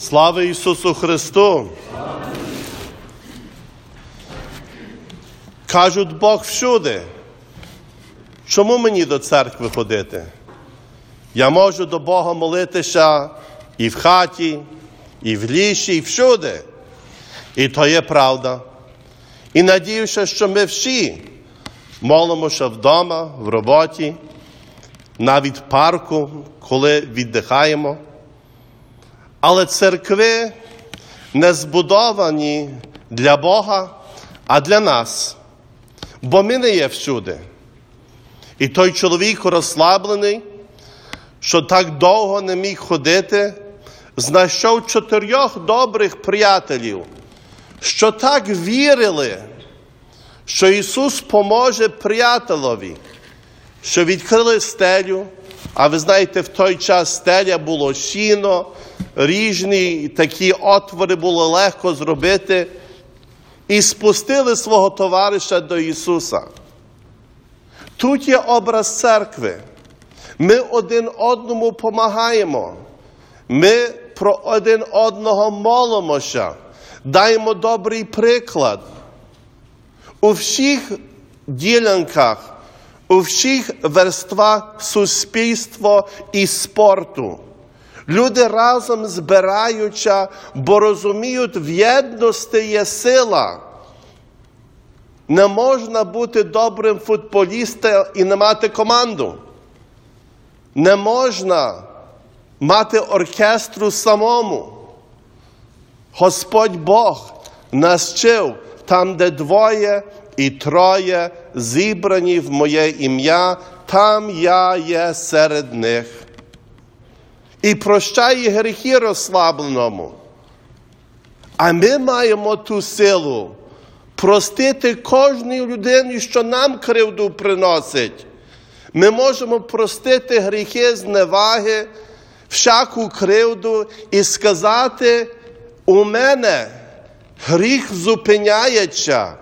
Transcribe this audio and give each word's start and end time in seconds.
Слава 0.00 0.42
Ісусу 0.42 0.94
Христу! 0.94 1.68
Кажуть 5.66 6.18
Бог 6.18 6.42
всюди. 6.42 7.02
Чому 8.46 8.78
мені 8.78 9.04
до 9.04 9.18
церкви 9.18 9.70
ходити? 9.74 10.26
Я 11.34 11.50
можу 11.50 11.86
до 11.86 11.98
Бога 11.98 12.34
молитися 12.34 13.30
і 13.78 13.88
в 13.88 13.96
хаті, 13.96 14.58
і 15.22 15.36
в 15.36 15.50
лісі, 15.50 15.96
і 15.96 16.00
всюди. 16.00 16.60
І 17.56 17.68
то 17.68 17.86
є 17.86 18.02
правда. 18.02 18.60
І 19.54 19.62
надіюся, 19.62 20.26
що 20.26 20.48
ми 20.48 20.64
всі 20.64 21.22
молимося 22.00 22.66
вдома, 22.66 23.24
в 23.38 23.48
роботі, 23.48 24.14
навіть 25.18 25.58
в 25.58 25.60
парку, 25.60 26.30
коли 26.60 27.00
віддихаємо. 27.00 27.96
Але 29.40 29.66
церкви 29.66 30.52
не 31.34 31.54
збудовані 31.54 32.70
для 33.10 33.36
Бога, 33.36 33.90
а 34.46 34.60
для 34.60 34.80
нас. 34.80 35.36
Бо 36.22 36.42
ми 36.42 36.58
не 36.58 36.70
є 36.70 36.86
всюди. 36.86 37.38
І 38.58 38.68
той 38.68 38.92
чоловік 38.92 39.44
розслаблений, 39.44 40.42
що 41.40 41.62
так 41.62 41.98
довго 41.98 42.40
не 42.40 42.56
міг 42.56 42.78
ходити, 42.78 43.54
знайшов 44.16 44.86
чотирьох 44.86 45.64
добрих 45.64 46.22
приятелів, 46.22 47.04
що 47.80 48.12
так 48.12 48.48
вірили, 48.48 49.38
що 50.44 50.68
Ісус 50.68 51.20
поможе 51.20 51.88
приятелові, 51.88 52.96
що 53.82 54.04
відкрили 54.04 54.60
стелю. 54.60 55.26
А 55.74 55.86
ви 55.88 55.98
знаєте, 55.98 56.40
в 56.40 56.48
той 56.48 56.76
час 56.76 57.14
стеля 57.16 57.58
було 57.58 57.94
сіно, 57.94 58.66
ріжні 59.16 60.08
такі 60.08 60.52
отвори 60.52 61.16
було 61.16 61.48
легко 61.48 61.94
зробити, 61.94 62.66
і 63.68 63.82
спустили 63.82 64.56
свого 64.56 64.90
товариша 64.90 65.60
до 65.60 65.78
Ісуса. 65.78 66.42
Тут 67.96 68.28
є 68.28 68.36
образ 68.36 68.98
церкви. 68.98 69.60
Ми 70.38 70.58
один 70.58 71.10
одному 71.18 71.70
допомагаємо. 71.70 72.74
Ми 73.48 73.88
про 74.14 74.40
один 74.44 74.84
одного 74.92 75.50
молимося, 75.50 76.54
даємо 77.04 77.54
добрий 77.54 78.04
приклад. 78.04 78.80
У 80.20 80.30
всіх 80.32 80.92
ділянках, 81.46 82.56
у 83.08 83.18
всіх 83.18 83.70
верствах 83.82 84.76
суспільства 84.78 86.08
і 86.32 86.46
спорту. 86.46 87.38
Люди 88.10 88.48
разом 88.48 89.06
збираються, 89.06 90.28
бо 90.54 90.80
розуміють, 90.80 91.56
в 91.56 91.68
єдності 91.70 92.66
є 92.66 92.84
сила. 92.84 93.60
Не 95.28 95.46
можна 95.46 96.04
бути 96.04 96.42
добрим 96.42 96.98
футболістом 96.98 98.04
і 98.14 98.24
не 98.24 98.36
мати 98.36 98.68
команду. 98.68 99.34
Не 100.74 100.96
можна 100.96 101.82
мати 102.60 102.98
оркестру 102.98 103.90
самому. 103.90 104.72
Господь 106.12 106.76
Бог 106.76 107.32
нас 107.72 108.12
вчив 108.12 108.54
там, 108.84 109.16
де 109.16 109.30
двоє 109.30 110.02
і 110.36 110.50
троє 110.50 111.30
зібрані 111.54 112.40
в 112.40 112.50
моє 112.50 112.88
ім'я, 112.88 113.56
там 113.86 114.30
я 114.30 114.76
є 114.76 115.14
серед 115.14 115.74
них. 115.74 116.06
І 117.62 117.74
прощає 117.74 118.50
гріхи 118.50 118.98
розслабленому. 118.98 120.14
А 121.56 121.72
ми 121.72 121.98
маємо 121.98 122.56
ту 122.56 122.82
силу 122.82 123.50
простити 124.14 124.94
кожній 124.94 125.60
людині, 125.60 126.20
що 126.20 126.42
нам 126.42 126.78
кривду 126.78 127.30
приносить. 127.30 128.26
Ми 128.92 129.10
можемо 129.10 129.60
простити 129.60 130.40
гріхи 130.40 130.96
зневаги, 130.96 131.86
всяку 132.48 133.08
кривду 133.08 133.86
і 134.10 134.24
сказати, 134.24 135.28
у 135.86 136.04
мене 136.04 136.68
гріх 137.46 137.94
зупиняється. 137.94 139.32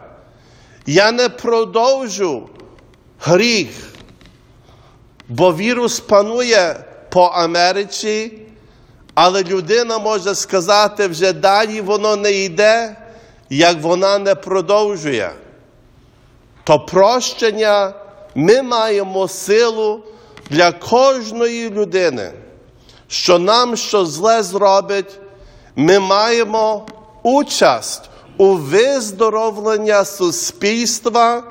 Я 0.86 1.12
не 1.12 1.28
продовжу 1.28 2.48
гріх, 3.20 3.68
бо 5.28 5.54
вірус 5.54 6.00
панує 6.00 6.84
по 7.18 7.24
Америці, 7.24 8.32
але 9.14 9.44
людина 9.44 9.98
може 9.98 10.34
сказати, 10.34 11.06
вже 11.06 11.32
далі 11.32 11.80
воно 11.80 12.16
не 12.16 12.32
йде, 12.32 12.96
як 13.50 13.82
вона 13.82 14.18
не 14.18 14.34
продовжує. 14.34 15.30
То 16.64 16.80
прощення 16.80 17.92
ми 18.34 18.62
маємо 18.62 19.28
силу 19.28 20.00
для 20.50 20.72
кожної 20.72 21.70
людини, 21.70 22.32
що 23.08 23.38
нам 23.38 23.76
що 23.76 24.06
зле 24.06 24.42
зробить, 24.42 25.18
ми 25.76 25.98
маємо 25.98 26.86
участь 27.22 28.07
у 28.38 28.54
виздоровлення 28.54 30.04
суспільства 30.04 31.42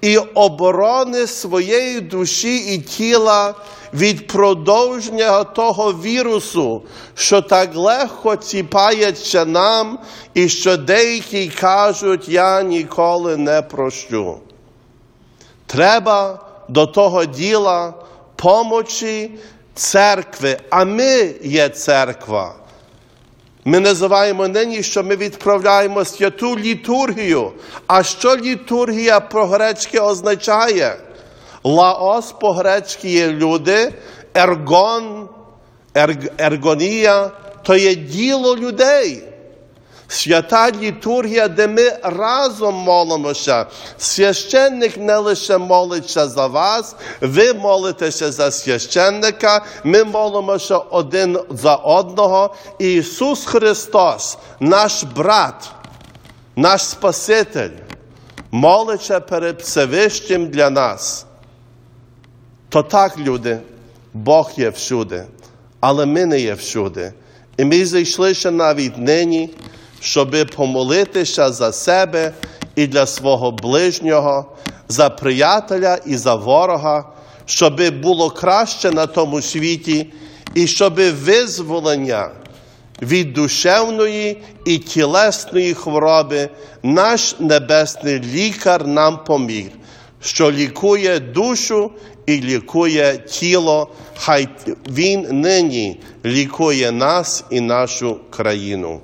і 0.00 0.18
оборони 0.18 1.26
своєї 1.26 2.00
душі 2.00 2.74
і 2.74 2.78
тіла 2.78 3.54
від 3.94 4.26
продовження 4.26 5.44
того 5.44 5.92
вірусу, 5.92 6.82
що 7.14 7.42
так 7.42 7.76
легко 7.76 8.36
ціпається 8.36 9.44
нам, 9.44 9.98
і 10.34 10.48
що 10.48 10.76
деякі 10.76 11.48
кажуть, 11.48 12.28
я 12.28 12.62
ніколи 12.62 13.36
не 13.36 13.62
прощу. 13.62 14.38
Треба 15.66 16.40
до 16.68 16.86
того 16.86 17.24
діла 17.24 17.94
помочі 18.36 19.30
церкви, 19.74 20.58
а 20.70 20.84
ми 20.84 21.34
є 21.42 21.68
церква. 21.68 22.54
Ми 23.64 23.80
називаємо 23.80 24.48
нині, 24.48 24.82
що 24.82 25.02
ми 25.02 25.16
відправляємо 25.16 26.04
святу 26.04 26.58
літургію. 26.58 27.52
А 27.86 28.02
що 28.02 28.36
літургія 28.36 29.20
по 29.20 29.46
гречки 29.46 29.98
означає? 29.98 30.96
Лаос 31.64 32.32
по 32.32 32.52
гречки 32.52 33.08
є 33.10 33.28
люди, 33.28 33.92
ергон, 34.34 35.28
ерг, 35.94 36.16
ергонія 36.38 37.30
то 37.62 37.76
є 37.76 37.94
діло 37.94 38.56
людей. 38.56 39.22
Свята 40.10 40.70
літургія, 40.70 41.48
де 41.48 41.68
ми 41.68 41.98
разом 42.02 42.74
молимося. 42.74 43.66
Священник 43.98 44.96
не 44.96 45.16
лише 45.16 45.58
молиться 45.58 46.28
за 46.28 46.46
вас, 46.46 46.96
ви 47.20 47.54
молитеся 47.54 48.32
за 48.32 48.50
священника, 48.50 49.64
ми 49.84 50.04
молимося 50.04 50.76
один 50.76 51.38
за 51.50 51.74
одного. 51.74 52.54
І 52.78 52.92
Ісус 52.92 53.44
Христос, 53.44 54.38
наш 54.60 55.02
брат, 55.02 55.70
наш 56.56 56.84
Спаситель, 56.84 57.70
молиться 58.50 59.20
перед 59.20 59.60
Всевищим 59.60 60.46
для 60.46 60.70
нас. 60.70 61.26
То 62.68 62.82
так, 62.82 63.18
люди, 63.18 63.58
Бог 64.14 64.50
є 64.56 64.70
всюди, 64.70 65.24
але 65.80 66.06
ми 66.06 66.26
не 66.26 66.40
є 66.40 66.54
всюди. 66.54 67.12
І 67.56 67.64
ми 67.64 67.86
зайшли 67.86 68.34
ще 68.34 68.50
навіть 68.50 68.98
нині 68.98 69.50
щоби 70.00 70.44
помолитися 70.44 71.52
за 71.52 71.72
себе 71.72 72.32
і 72.76 72.86
для 72.86 73.06
свого 73.06 73.50
ближнього, 73.50 74.46
за 74.88 75.10
приятеля 75.10 75.98
і 76.06 76.16
за 76.16 76.34
ворога, 76.34 77.04
щоби 77.46 77.90
було 77.90 78.30
краще 78.30 78.90
на 78.90 79.06
тому 79.06 79.42
світі, 79.42 80.06
і 80.54 80.66
щоби 80.66 81.10
визволення 81.10 82.30
від 83.02 83.32
душевної 83.32 84.42
і 84.64 84.78
тілесної 84.78 85.74
хвороби 85.74 86.48
наш 86.82 87.36
небесний 87.38 88.20
лікар 88.20 88.86
нам 88.86 89.24
поміг, 89.24 89.66
що 90.22 90.52
лікує 90.52 91.20
душу 91.20 91.90
і 92.26 92.40
лікує 92.40 93.18
тіло, 93.18 93.88
хай 94.16 94.48
Він 94.88 95.40
нині 95.40 96.00
лікує 96.24 96.92
нас 96.92 97.44
і 97.50 97.60
нашу 97.60 98.20
країну. 98.30 99.00